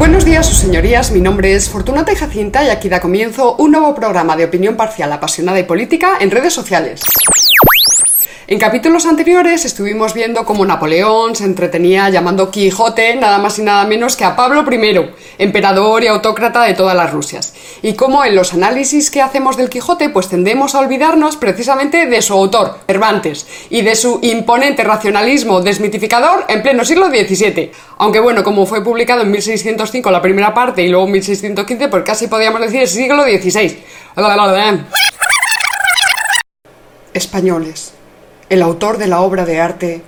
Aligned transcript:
Buenos 0.00 0.24
días, 0.24 0.46
sus 0.46 0.56
señorías. 0.56 1.10
Mi 1.10 1.20
nombre 1.20 1.52
es 1.52 1.68
Fortunata 1.68 2.10
y 2.10 2.16
Jacinta 2.16 2.64
y 2.64 2.70
aquí 2.70 2.88
da 2.88 3.02
comienzo 3.02 3.56
un 3.56 3.72
nuevo 3.72 3.94
programa 3.94 4.34
de 4.34 4.46
opinión 4.46 4.74
parcial, 4.74 5.12
apasionada 5.12 5.60
y 5.60 5.64
política 5.64 6.16
en 6.20 6.30
redes 6.30 6.54
sociales. 6.54 7.02
En 8.50 8.58
capítulos 8.58 9.06
anteriores 9.06 9.64
estuvimos 9.64 10.12
viendo 10.12 10.44
cómo 10.44 10.66
Napoleón 10.66 11.36
se 11.36 11.44
entretenía 11.44 12.10
llamando 12.10 12.50
Quijote 12.50 13.14
nada 13.14 13.38
más 13.38 13.60
y 13.60 13.62
nada 13.62 13.84
menos 13.84 14.16
que 14.16 14.24
a 14.24 14.34
Pablo 14.34 14.64
I, 14.68 15.12
emperador 15.38 16.02
y 16.02 16.08
autócrata 16.08 16.64
de 16.64 16.74
todas 16.74 16.96
las 16.96 17.12
Rusias, 17.12 17.54
y 17.80 17.92
cómo 17.92 18.24
en 18.24 18.34
los 18.34 18.52
análisis 18.52 19.12
que 19.12 19.22
hacemos 19.22 19.56
del 19.56 19.70
Quijote 19.70 20.08
pues 20.08 20.28
tendemos 20.28 20.74
a 20.74 20.80
olvidarnos 20.80 21.36
precisamente 21.36 22.06
de 22.06 22.22
su 22.22 22.32
autor, 22.32 22.80
Cervantes, 22.88 23.46
y 23.70 23.82
de 23.82 23.94
su 23.94 24.18
imponente 24.20 24.82
racionalismo 24.82 25.60
desmitificador 25.60 26.44
en 26.48 26.60
pleno 26.60 26.84
siglo 26.84 27.06
XVII. 27.06 27.70
Aunque 27.98 28.18
bueno, 28.18 28.42
como 28.42 28.66
fue 28.66 28.82
publicado 28.82 29.22
en 29.22 29.30
1605 29.30 30.10
la 30.10 30.20
primera 30.20 30.52
parte 30.52 30.82
y 30.82 30.88
luego 30.88 31.06
en 31.06 31.12
1615, 31.12 31.86
pues 31.86 32.02
casi 32.02 32.26
podríamos 32.26 32.60
decir 32.62 32.88
siglo 32.88 33.22
XVI. 33.22 33.78
Españoles 37.14 37.99
el 38.50 38.62
autor 38.62 38.98
de 38.98 39.06
la 39.06 39.20
obra 39.20 39.46
de 39.46 39.60
arte, 39.60 40.02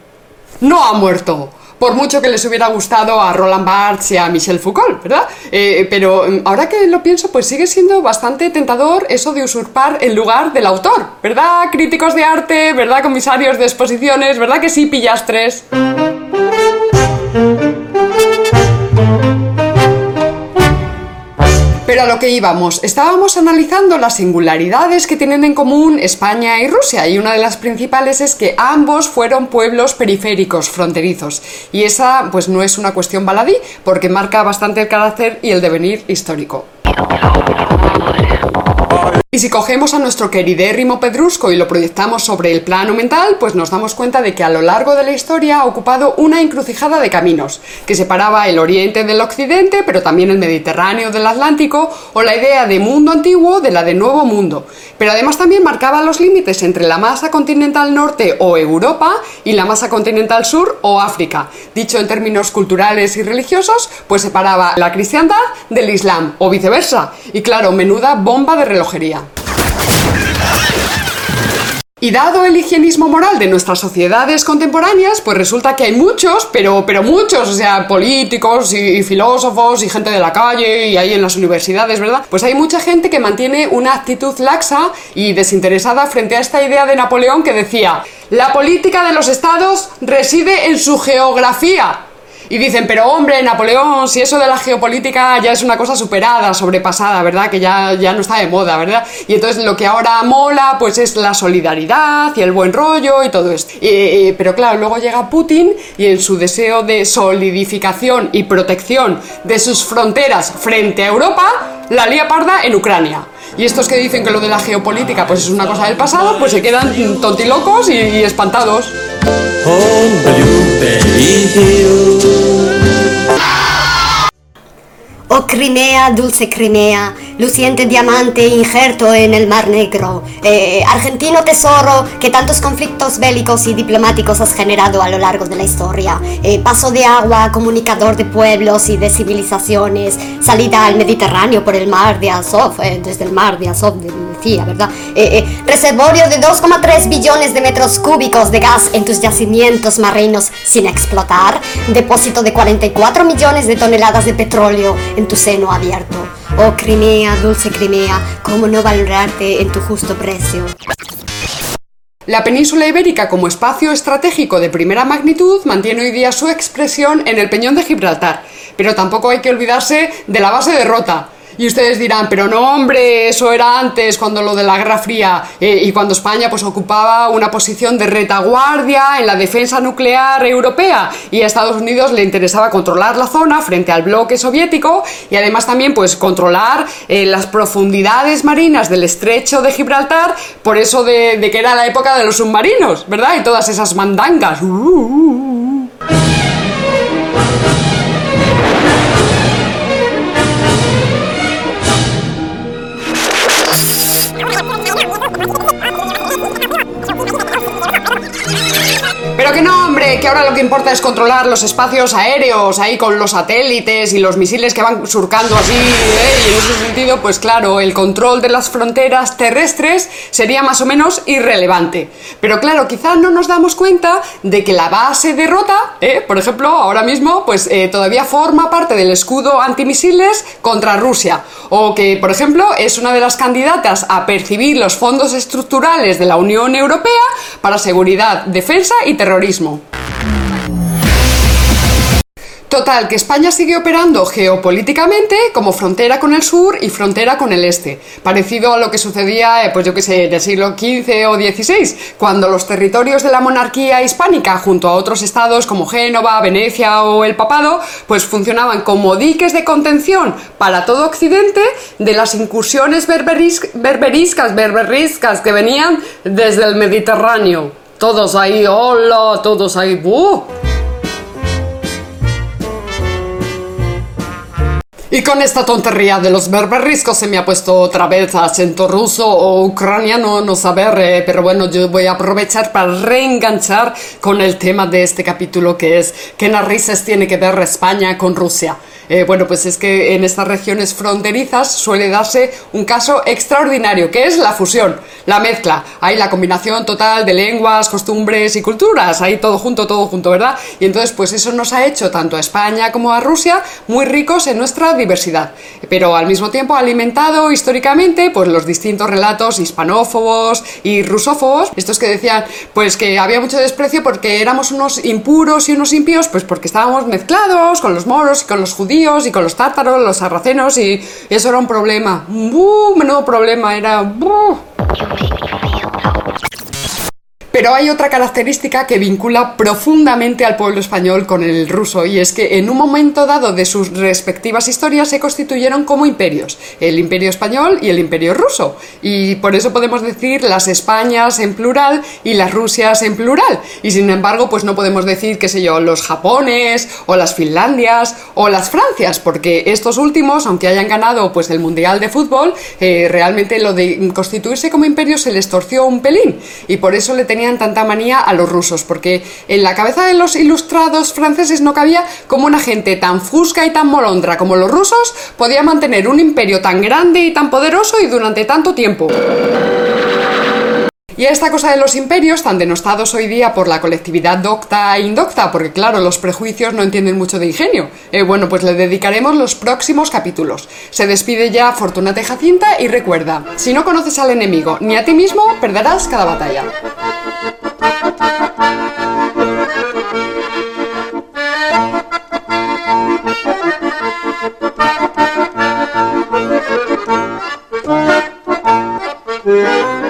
no 0.61 0.85
ha 0.85 0.93
muerto. 0.93 1.51
Por 1.79 1.95
mucho 1.95 2.21
que 2.21 2.29
les 2.29 2.45
hubiera 2.45 2.69
gustado 2.69 3.21
a 3.21 3.33
Roland 3.33 3.65
Barthes 3.65 4.13
y 4.13 4.17
a 4.17 4.29
Michel 4.29 4.59
Foucault, 4.59 5.03
¿verdad? 5.03 5.27
Eh, 5.51 5.87
pero 5.91 6.25
mm, 6.29 6.43
ahora 6.45 6.69
que 6.69 6.87
lo 6.87 7.03
pienso, 7.03 7.33
pues 7.33 7.47
sigue 7.47 7.67
siendo 7.67 8.03
bastante 8.03 8.51
tentador 8.51 9.07
eso 9.09 9.33
de 9.33 9.43
usurpar 9.43 9.99
el 10.01 10.15
lugar 10.15 10.53
del 10.53 10.67
autor, 10.67 11.07
¿verdad? 11.23 11.71
Críticos 11.73 12.15
de 12.15 12.23
arte, 12.23 12.73
¿verdad? 12.73 13.03
Comisarios 13.03 13.59
de 13.59 13.65
exposiciones, 13.65 14.39
¿verdad 14.39 14.61
que 14.61 14.69
sí, 14.69 14.87
pillastres? 14.87 15.65
Pero 21.85 22.03
a 22.03 22.07
lo 22.07 22.21
que 22.21 22.31
íbamos, 22.31 22.83
estábamos 22.85 23.37
analizando 23.37 23.99
las 23.99 24.17
singularidades 24.17 25.09
que 25.09 25.17
tienen 25.17 25.43
en 25.43 25.55
común 25.55 25.99
España 25.99 26.61
y 26.61 26.69
Rusia, 26.69 27.09
y 27.09 27.19
una 27.19 27.33
de 27.33 27.39
las 27.39 27.57
principales 27.57 28.21
es 28.21 28.37
que 28.37 28.55
ambos 28.57 29.09
fueron 29.09 29.49
pueblos 29.49 29.95
periféricos, 29.95 30.71
fronterizos. 30.71 31.43
Y 31.73 31.83
esa, 31.83 32.29
pues 32.31 32.49
no 32.49 32.63
es 32.63 32.79
una 32.79 32.95
cuestión 32.95 33.27
baladí, 33.27 33.57
porque 33.85 34.09
marca 34.09 34.45
bastante 34.45 34.81
el 34.83 34.89
carácter 34.89 35.41
y 35.43 35.51
el 35.51 35.61
devenir 35.61 36.05
histórico. 36.07 36.67
Y 39.35 39.39
si 39.39 39.49
cogemos 39.49 39.95
a 39.95 39.99
nuestro 39.99 40.31
queridérrimo 40.31 41.01
Pedrusco 41.01 41.51
y 41.51 41.57
lo 41.57 41.67
proyectamos 41.67 42.23
sobre 42.23 42.53
el 42.53 42.61
plano 42.61 42.93
mental, 42.93 43.39
pues 43.41 43.55
nos 43.55 43.71
damos 43.71 43.95
cuenta 43.95 44.21
de 44.21 44.35
que 44.35 44.45
a 44.45 44.51
lo 44.51 44.61
largo 44.61 44.95
de 44.95 45.05
la 45.05 45.13
historia 45.13 45.61
ha 45.61 45.65
ocupado 45.65 46.13
una 46.19 46.43
encrucijada 46.43 47.01
de 47.01 47.09
caminos, 47.09 47.63
que 47.87 47.95
separaba 47.95 48.47
el 48.49 48.59
oriente 48.59 49.05
del 49.05 49.23
occidente, 49.23 49.85
pero 49.87 50.03
también 50.03 50.31
el 50.31 50.37
Mediterráneo 50.37 51.11
del 51.11 51.27
Atlántico, 51.27 51.91
o 52.13 52.21
la 52.21 52.37
idea 52.37 52.67
de 52.67 52.79
mundo 52.79 53.11
antiguo 53.11 53.63
de 53.63 53.71
la 53.71 53.85
de 53.85 53.95
nuevo 53.95 54.27
mundo. 54.27 54.67
Pero 54.99 55.13
además 55.13 55.39
también 55.39 55.63
marcaba 55.63 56.03
los 56.03 56.21
límites 56.21 56.63
entre 56.63 56.87
la 56.87 56.99
masa 56.99 57.31
continental 57.31 57.95
norte 57.95 58.37
o 58.39 58.59
Europa 58.59 59.15
y 59.45 59.53
la 59.53 59.65
masa 59.65 59.89
continental 59.89 60.45
sur 60.45 60.79
o 60.83 61.01
África. 61.01 61.49
Dicho 61.75 61.99
en 61.99 62.07
términos 62.07 62.51
culturales 62.51 63.17
y 63.17 63.23
religiosos, 63.23 63.89
pues 64.07 64.21
separaba 64.21 64.75
la 64.77 64.93
cristiandad 64.93 65.37
del 65.71 65.89
islam, 65.89 66.35
o 66.37 66.51
viceversa. 66.51 67.15
Y 67.33 67.41
claro, 67.41 67.73
menuda 67.73 68.17
bomba 68.17 68.57
de 68.57 68.67
relojería. 68.67 69.22
Y 72.03 72.11
dado 72.11 72.45
el 72.45 72.57
higienismo 72.57 73.09
moral 73.09 73.39
de 73.39 73.47
nuestras 73.47 73.79
sociedades 73.79 74.45
contemporáneas, 74.45 75.21
pues 75.21 75.39
resulta 75.39 75.77
que 75.77 75.85
hay 75.85 75.93
muchos, 75.93 76.49
pero, 76.53 76.85
pero 76.85 77.05
muchos, 77.05 77.49
o 77.49 77.53
sea, 77.53 77.87
políticos 77.87 78.73
y, 78.73 79.05
filósofos 79.05 79.85
y 79.85 79.89
gente 79.89 80.11
de 80.11 80.19
la 80.19 80.33
calle 80.33 80.89
y 80.89 80.97
ahí 80.97 81.13
en 81.13 81.23
las 81.23 81.37
universidades, 81.37 82.01
¿verdad? 82.01 82.25
Pues 82.29 82.43
hay 82.43 82.57
mucha 82.57 82.81
gente 82.81 83.09
que 83.09 83.21
mantiene 83.21 83.69
una 83.69 83.95
actitud 83.95 84.37
laxa 84.41 84.91
y 85.15 85.33
desinteresada 85.33 86.09
frente 86.09 86.35
a 86.35 86.41
esta 86.41 86.61
idea 86.61 86.87
de 86.87 86.97
Napoleón 86.97 87.45
que 87.45 87.53
decía, 87.53 88.03
la 88.31 88.53
política 88.53 89.07
de 89.07 89.13
los 89.13 89.29
estados 89.29 89.91
reside 90.01 90.71
en 90.71 90.81
su 90.81 90.99
geografía 90.99 92.07
y 92.53 92.59
dicen, 92.59 92.87
pero 92.87 93.07
hombre, 93.07 93.43
Napoleón, 93.43 94.07
si 94.07 94.21
eso 94.21 94.39
de 94.39 94.47
la 94.47 94.59
geopolítica 94.59 95.39
ya 95.39 95.53
es 95.53 95.63
una 95.63 95.79
cosa 95.79 95.97
superada, 95.97 96.53
sobrepasada, 96.53 97.23
¿verdad? 97.23 97.49
Que 97.49 97.59
ya, 97.59 97.95
ya 97.95 98.13
no 98.13 98.21
está 98.21 98.37
de 98.41 98.47
moda, 98.47 98.77
¿verdad? 98.77 99.07
Y 99.27 99.33
entonces 99.33 99.65
lo 99.65 99.75
que 99.75 99.87
ahora 99.87 100.23
mola, 100.23 100.77
pues 100.79 100.99
es 100.99 101.17
la 101.17 101.33
solidaridad 101.33 102.37
y 102.37 102.43
el 102.43 102.53
buen 102.53 102.75
rollo 102.75 103.23
y 103.23 103.31
todo 103.31 103.53
esto. 103.53 103.73
pero 104.37 104.55
claro, 104.55 104.79
luego 104.79 104.99
llega 104.99 105.31
Putin 105.31 105.73
y 105.97 106.05
en 106.05 106.21
su 106.21 106.37
deseo 106.37 106.83
de 106.83 107.07
solidificación 107.07 108.29
y 108.33 108.43
protección 108.43 109.19
de 109.45 109.59
sus 109.59 109.83
fronteras 109.83 110.53
frente 110.53 111.05
a 111.05 111.07
Europa, 111.07 111.87
la 111.89 112.07
lía 112.07 112.29
parda 112.29 112.65
en 112.65 112.75
Ucrania. 112.75 113.25
Y 113.57 113.65
estos 113.65 113.89
que 113.89 113.97
dicen 113.97 114.25
que 114.25 114.31
lo 114.31 114.41
de 114.41 114.49
la 114.49 114.59
geopolítica 114.59 115.27
pues 115.27 115.41
es 115.45 115.49
una 115.49 115.67
cosa 115.67 115.87
del 115.87 115.97
pasado, 115.97 116.39
pues 116.39 116.53
se 116.53 116.61
quedan 116.61 117.19
tontilocos 117.19 117.89
y, 117.89 117.95
y 117.95 118.25
espantados. 118.25 118.93
Oh 125.29 125.45
Crimea, 125.47 126.11
dulce 126.11 126.49
Crimea, 126.49 127.15
luciente 127.39 127.87
diamante 127.87 128.47
injerto 128.47 129.13
en 129.13 129.35
el 129.35 129.47
Mar 129.47 129.69
Negro, 129.69 130.23
eh, 130.43 130.85
argentino 130.87 131.43
tesoro 131.43 132.07
que 132.21 132.31
tantos 132.31 132.61
conflictos 132.61 133.19
bélicos 133.19 133.67
y 133.67 133.75
diplomáticos 133.75 134.41
has 134.41 134.55
generado 134.55 135.03
a 135.03 135.09
lo 135.09 135.19
largo 135.19 135.47
de 135.47 135.57
la 135.57 135.65
historia, 135.65 136.21
eh, 136.43 136.61
paso 136.61 136.91
de 136.91 137.05
agua, 137.05 137.51
comunicador 137.53 138.17
de 138.17 138.25
pueblos 138.25 138.89
y 138.89 138.97
de 138.97 139.11
civilizaciones, 139.11 140.19
salida 140.41 140.87
al 140.87 140.97
Mediterráneo 140.97 141.65
por 141.65 141.75
el 141.75 141.89
mar 141.89 142.21
de 142.21 142.31
Azov, 142.31 142.81
eh, 142.83 143.01
desde 143.03 143.25
el 143.25 143.33
mar 143.33 143.59
de 143.59 143.69
Azov 143.69 143.97
decía, 144.01 144.65
¿verdad? 144.65 144.91
reservorio 145.67 146.29
de 146.29 146.41
2,3 146.41 147.09
billones 147.09 147.55
de 147.55 147.61
metros 147.61 147.99
cúbicos 147.99 148.51
de 148.51 148.61
gas 148.61 148.91
en 148.93 149.05
tus 149.05 149.21
yacimientos 149.21 149.99
marinos 149.99 150.51
sin 150.65 150.87
explotar, 150.87 151.61
depósito 151.89 152.43
de 152.43 152.53
44 152.53 153.25
millones 153.25 153.67
de 153.67 153.77
toneladas 153.77 154.25
de 154.25 154.35
petróleo 154.35 154.97
tu 155.33 155.37
seno 155.37 155.73
abierto. 155.73 156.42
Oh 156.59 156.75
Crimea, 156.77 157.35
dulce 157.37 157.71
Crimea, 157.71 158.21
¿cómo 158.43 158.67
no 158.67 158.83
valorarte 158.83 159.63
en 159.63 159.73
tu 159.73 159.81
justo 159.81 160.15
precio? 160.15 160.67
La 162.27 162.45
península 162.45 162.87
ibérica 162.87 163.29
como 163.29 163.49
espacio 163.49 163.91
estratégico 163.91 164.61
de 164.61 164.69
primera 164.69 165.05
magnitud 165.05 165.65
mantiene 165.65 166.03
hoy 166.03 166.13
día 166.13 166.31
su 166.31 166.49
expresión 166.49 167.27
en 167.27 167.39
el 167.39 167.49
Peñón 167.49 167.75
de 167.75 167.85
Gibraltar, 167.85 168.45
pero 168.77 168.95
tampoco 168.95 169.31
hay 169.31 169.41
que 169.41 169.51
olvidarse 169.51 170.11
de 170.27 170.41
la 170.41 170.51
base 170.51 170.73
de 170.73 170.85
Rota, 170.85 171.31
y 171.59 171.67
ustedes 171.67 171.99
dirán, 171.99 172.29
pero 172.29 172.49
no 172.49 172.75
hombre, 172.75 173.29
eso 173.29 173.53
era 173.53 173.79
antes, 173.79 174.19
cuando 174.19 174.43
lo 174.43 174.55
de 174.55 174.63
la 174.63 174.79
Guerra 174.79 174.99
Fría 174.99 175.43
eh, 175.61 175.83
y 175.85 175.93
cuando 175.93 176.13
España 176.13 176.49
pues 176.51 176.63
ocupaba 176.63 177.29
una 177.29 177.51
posición 177.51 177.99
de 177.99 178.07
retaguardia 178.07 179.21
en 179.21 179.27
la 179.27 179.37
defensa 179.37 179.81
nuclear 179.81 180.45
europea 180.45 181.11
y 181.31 181.43
a 181.43 181.47
Estados 181.47 181.77
Unidos 181.77 182.13
le 182.13 182.23
interesaba 182.23 182.71
controlar 182.71 183.17
la 183.17 183.27
zona 183.27 183.61
frente 183.61 183.93
al 183.93 184.03
bloque 184.03 184.39
soviético 184.39 185.05
y 185.31 185.37
además 185.37 185.67
también 185.67 185.95
pues 185.95 186.17
controlar 186.17 186.87
eh, 187.09 187.27
las 187.27 187.47
profundidades 187.47 188.45
marinas 188.45 188.89
del 188.89 189.05
estrecho 189.05 189.63
de 189.63 189.73
Gibraltar, 189.73 190.35
por 190.63 190.77
eso 190.77 191.05
de, 191.05 191.49
que 191.53 191.59
era 191.59 191.75
la 191.75 191.87
época 191.87 192.17
de 192.17 192.25
los 192.25 192.37
submarinos, 192.37 193.09
¿verdad? 193.09 193.37
Y 193.39 193.43
todas 193.43 193.69
esas 193.69 193.95
mandangas. 193.95 194.63
Uh, 194.63 194.67
uh, 194.67 195.49
uh, 195.49 195.62
que 210.23 210.29
ahora 210.29 210.49
lo 210.49 210.55
que 210.55 210.61
importa 210.61 210.93
es 210.93 211.01
controlar 211.01 211.47
los 211.47 211.65
espacios 211.65 212.15
aéreos, 212.15 212.79
ahí 212.79 212.97
con 212.97 213.19
los 213.19 213.33
satélites 213.33 214.13
y 214.13 214.21
los 214.21 214.37
misiles 214.37 214.73
que 214.73 214.81
van 214.81 215.05
surcando 215.05 215.57
así, 215.57 215.73
¿eh? 215.73 216.45
y 216.47 216.53
en 216.53 216.59
ese 216.59 216.75
sentido, 216.87 217.21
pues 217.21 217.41
claro, 217.41 217.81
el 217.81 217.93
control 217.93 218.41
de 218.41 218.49
las 218.49 218.71
fronteras 218.71 219.37
terrestres 219.37 220.09
sería 220.31 220.63
más 220.63 220.81
o 220.81 220.87
menos 220.87 221.23
irrelevante. 221.27 222.09
Pero 222.41 222.61
claro, 222.61 222.87
quizás 222.87 223.17
no 223.17 223.31
nos 223.31 223.49
damos 223.49 223.75
cuenta 223.75 224.23
de 224.45 224.63
que 224.63 224.73
la 224.73 224.89
base 224.89 225.35
de 225.35 225.49
Rota, 225.49 225.97
¿eh? 226.01 226.23
por 226.25 226.39
ejemplo, 226.39 226.69
ahora 226.69 227.03
mismo, 227.03 227.45
pues 227.45 227.67
eh, 227.69 227.89
todavía 227.89 228.25
forma 228.25 228.71
parte 228.71 228.95
del 228.95 229.11
escudo 229.11 229.61
antimisiles 229.61 230.45
contra 230.61 230.99
Rusia, 230.99 231.43
o 231.71 231.97
que, 231.97 232.17
por 232.19 232.31
ejemplo, 232.31 232.69
es 232.79 232.97
una 232.97 233.13
de 233.13 233.19
las 233.19 233.37
candidatas 233.37 234.07
a 234.09 234.25
percibir 234.25 234.77
los 234.77 234.95
fondos 234.95 235.33
estructurales 235.33 236.21
de 236.21 236.27
la 236.27 236.37
Unión 236.37 236.77
Europea 236.77 237.11
para 237.61 237.77
seguridad, 237.77 238.45
defensa 238.47 238.95
y 239.05 239.15
terrorismo. 239.15 239.81
Total, 242.73 243.07
que 243.07 243.17
España 243.17 243.53
sigue 243.53 243.77
operando 243.77 244.25
geopolíticamente 244.25 245.37
como 245.53 245.75
frontera 245.75 246.19
con 246.19 246.33
el 246.33 246.43
sur 246.43 246.79
y 246.81 246.89
frontera 246.89 247.37
con 247.37 247.53
el 247.53 247.67
este, 247.67 248.01
parecido 248.23 248.73
a 248.73 248.79
lo 248.79 248.91
que 248.91 248.97
sucedía, 248.97 249.67
eh, 249.67 249.71
pues 249.75 249.85
yo 249.85 249.93
que 249.93 250.01
sé, 250.01 250.25
en 250.25 250.33
el 250.33 250.41
siglo 250.41 250.69
XV 250.71 251.29
o 251.29 251.35
XVI, 251.35 252.15
cuando 252.17 252.49
los 252.49 252.67
territorios 252.67 253.23
de 253.23 253.31
la 253.31 253.41
monarquía 253.41 254.03
hispánica, 254.03 254.57
junto 254.57 254.89
a 254.89 254.95
otros 254.95 255.21
estados 255.21 255.67
como 255.67 255.87
Génova, 255.87 256.41
Venecia 256.41 257.03
o 257.03 257.25
el 257.25 257.37
Papado, 257.37 257.79
pues 258.07 258.25
funcionaban 258.25 258.81
como 258.81 259.17
diques 259.17 259.53
de 259.53 259.65
contención 259.65 260.35
para 260.57 260.87
todo 260.87 261.05
Occidente 261.05 261.61
de 261.99 262.15
las 262.15 262.35
incursiones 262.35 263.07
berberiscas, 263.07 264.55
berberiscas 264.55 265.43
que 265.43 265.53
venían 265.53 266.03
desde 266.25 266.65
el 266.65 266.77
Mediterráneo. 266.77 267.71
Todos 267.99 268.35
ahí, 268.35 268.65
hola, 268.67 269.43
todos 269.43 269.77
ahí, 269.77 269.97
¡buh! 269.97 270.62
Y 275.15 275.23
con 275.23 275.43
esta 275.43 275.63
tontería 275.67 276.21
de 276.21 276.31
los 276.31 276.51
berberiscos 276.51 277.19
se 277.19 277.27
me 277.27 277.37
ha 277.37 277.45
puesto 277.45 277.79
otra 277.79 278.07
vez 278.07 278.35
acento 278.35 278.89
ruso 278.89 279.29
o 279.29 279.63
ucraniano, 279.63 280.41
no 280.41 280.57
saber, 280.57 280.99
eh, 280.99 281.23
pero 281.27 281.43
bueno, 281.43 281.71
yo 281.71 281.91
voy 281.91 282.07
a 282.07 282.13
aprovechar 282.13 282.73
para 282.73 282.95
reenganchar 282.95 283.93
con 284.23 284.41
el 284.41 284.57
tema 284.57 284.87
de 284.87 285.03
este 285.03 285.23
capítulo 285.23 285.77
que 285.77 285.99
es 285.99 286.15
¿qué 286.39 286.49
narices 286.49 287.05
tiene 287.05 287.27
que 287.27 287.37
ver 287.37 287.59
España 287.59 288.17
con 288.17 288.35
Rusia? 288.35 288.79
Eh, 289.09 289.25
bueno, 289.25 289.47
pues 289.47 289.67
es 289.67 289.79
que 289.79 290.15
en 290.15 290.25
estas 290.25 290.47
regiones 290.47 290.95
fronterizas 290.95 291.73
suele 291.73 292.09
darse 292.09 292.53
un 292.73 292.85
caso 292.85 293.23
extraordinario, 293.27 294.11
que 294.11 294.25
es 294.25 294.39
la 294.39 294.53
fusión, 294.53 294.97
la 295.27 295.41
mezcla. 295.41 295.85
Hay 296.01 296.17
la 296.17 296.31
combinación 296.31 296.87
total 296.87 297.25
de 297.27 297.35
lenguas, 297.35 297.89
costumbres 297.89 298.55
y 298.57 298.63
culturas, 298.63 299.21
ahí 299.21 299.39
todo 299.39 299.59
junto, 299.59 299.87
todo 299.87 300.07
junto, 300.07 300.31
¿verdad? 300.31 300.57
Y 300.79 300.85
entonces, 300.85 301.13
pues 301.13 301.33
eso 301.33 301.53
nos 301.53 301.73
ha 301.73 301.85
hecho 301.85 302.11
tanto 302.11 302.37
a 302.37 302.41
España 302.41 302.93
como 302.93 303.13
a 303.13 303.21
Rusia 303.21 303.63
muy 303.89 304.05
ricos 304.05 304.47
en 304.47 304.59
nuestra 304.59 304.95
diversidad, 304.95 305.53
pero 305.89 306.17
al 306.17 306.27
mismo 306.27 306.51
tiempo 306.51 306.75
ha 306.75 306.79
alimentado 306.79 307.51
históricamente 307.51 308.31
pues 308.31 308.49
los 308.49 308.67
distintos 308.67 309.11
relatos 309.11 309.59
hispanófobos 309.59 310.63
y 310.83 311.03
rusófobos, 311.03 311.71
estos 311.77 311.99
que 311.99 312.09
decían 312.09 312.45
pues 312.73 312.97
que 312.97 313.19
había 313.19 313.41
mucho 313.41 313.59
desprecio 313.59 314.03
porque 314.03 314.41
éramos 314.41 314.71
unos 314.73 315.05
impuros 315.05 315.69
y 315.69 315.73
unos 315.73 315.93
impíos, 315.93 316.29
pues 316.29 316.45
porque 316.45 316.69
estábamos 316.69 317.07
mezclados 317.07 317.81
con 317.81 317.95
los 317.95 318.07
moros 318.07 318.43
y 318.43 318.47
con 318.47 318.61
los 318.61 318.75
judíos 318.75 318.92
y 318.93 319.33
con 319.33 319.45
los 319.45 319.57
tártaros, 319.57 320.01
los 320.01 320.17
sarracenos 320.17 320.77
y 320.79 321.01
eso 321.29 321.49
era 321.49 321.59
un 321.59 321.67
problema. 321.67 322.25
¡Buh! 322.29 322.95
Menudo 322.97 323.25
problema, 323.25 323.77
era... 323.77 324.03
Pero 327.63 327.77
hay 327.77 327.91
otra 327.91 328.11
característica 328.11 328.89
que 328.89 328.99
vincula 328.99 329.57
profundamente 329.57 330.45
al 330.45 330.57
pueblo 330.57 330.81
español 330.81 331.27
con 331.27 331.45
el 331.45 331.69
ruso, 331.69 332.05
y 332.05 332.19
es 332.19 332.33
que 332.33 332.59
en 332.59 332.69
un 332.69 332.77
momento 332.77 333.25
dado 333.25 333.53
de 333.53 333.65
sus 333.67 333.97
respectivas 333.97 334.67
historias 334.67 335.11
se 335.11 335.21
constituyeron 335.21 335.85
como 335.85 336.05
imperios, 336.05 336.59
el 336.81 336.99
imperio 336.99 337.31
español 337.31 337.79
y 337.81 337.91
el 337.91 338.01
imperio 338.01 338.35
ruso. 338.35 338.77
Y 339.01 339.37
por 339.37 339.55
eso 339.55 339.73
podemos 339.73 340.03
decir 340.03 340.43
las 340.43 340.67
Españas 340.67 341.39
en 341.39 341.55
plural 341.55 342.03
y 342.25 342.35
las 342.35 342.53
Rusias 342.53 343.01
en 343.03 343.15
plural. 343.15 343.61
Y 343.85 343.93
sin 343.93 344.11
embargo, 344.11 344.51
pues 344.51 344.65
no 344.65 344.75
podemos 344.75 345.05
decir, 345.05 345.39
qué 345.39 345.49
sé 345.49 345.63
yo, 345.63 345.79
los 345.79 346.03
Japones, 346.03 346.89
o 347.07 347.15
las 347.15 347.37
Finlandias, 347.37 348.17
o 348.35 348.49
las 348.49 348.71
Francias, 348.71 349.21
porque 349.21 349.63
estos 349.67 349.99
últimos, 349.99 350.49
aunque 350.49 350.67
hayan 350.67 350.89
ganado 350.89 351.33
pues 351.33 351.49
el 351.51 351.61
Mundial 351.61 352.01
de 352.01 352.09
Fútbol, 352.09 352.55
eh, 352.81 353.07
realmente 353.09 353.61
lo 353.61 353.73
de 353.73 354.11
constituirse 354.13 354.69
como 354.69 354.85
imperio 354.85 355.17
se 355.17 355.31
les 355.31 355.49
torció 355.49 355.87
un 355.87 356.03
pelín. 356.03 356.41
Y 356.67 356.79
por 356.79 356.97
eso 356.97 357.15
le 357.15 357.25
tenían 357.25 357.52
tanta 357.59 357.85
manía 357.85 358.21
a 358.21 358.33
los 358.33 358.49
rusos, 358.49 358.85
porque 358.85 359.23
en 359.49 359.63
la 359.63 359.75
cabeza 359.75 360.07
de 360.07 360.15
los 360.15 360.37
ilustrados 360.37 361.13
franceses 361.13 361.61
no 361.61 361.75
cabía 361.75 362.05
como 362.27 362.47
una 362.47 362.59
gente 362.59 362.97
tan 362.97 363.21
fusca 363.21 363.65
y 363.67 363.71
tan 363.71 363.87
molondra 363.87 364.37
como 364.37 364.57
los 364.57 364.71
rusos 364.71 365.15
podía 365.37 365.63
mantener 365.63 366.09
un 366.09 366.21
imperio 366.21 366.61
tan 366.61 366.81
grande 366.81 367.21
y 367.21 367.33
tan 367.33 367.51
poderoso 367.51 368.01
y 368.01 368.07
durante 368.07 368.45
tanto 368.45 368.75
tiempo. 368.75 369.09
Y 371.17 371.27
esta 371.27 371.51
cosa 371.51 371.71
de 371.71 371.77
los 371.77 371.95
imperios, 371.95 372.43
tan 372.43 372.59
denostados 372.59 373.15
hoy 373.15 373.27
día 373.27 373.53
por 373.53 373.69
la 373.69 373.81
colectividad 373.81 374.39
docta 374.39 374.97
e 374.97 375.03
indocta, 375.03 375.53
porque 375.53 375.71
claro, 375.71 376.01
los 376.01 376.19
prejuicios 376.19 376.73
no 376.73 376.83
entienden 376.83 377.19
mucho 377.19 377.39
de 377.39 377.47
ingenio, 377.47 377.91
eh, 378.11 378.23
bueno, 378.23 378.49
pues 378.49 378.63
le 378.63 378.75
dedicaremos 378.75 379.37
los 379.37 379.55
próximos 379.55 380.11
capítulos. 380.11 380.69
Se 380.91 381.07
despide 381.07 381.51
ya 381.51 381.73
Fortunate 381.73 382.25
Jacinta 382.25 382.81
y 382.81 382.89
recuerda, 382.89 383.45
si 383.57 383.75
no 383.75 383.85
conoces 383.85 384.19
al 384.19 384.31
enemigo 384.31 384.79
ni 384.81 384.97
a 384.97 385.05
ti 385.05 385.13
mismo, 385.13 385.45
perderás 385.61 386.09
cada 386.09 386.25
batalla. 386.25 386.65
Música 399.45 400.02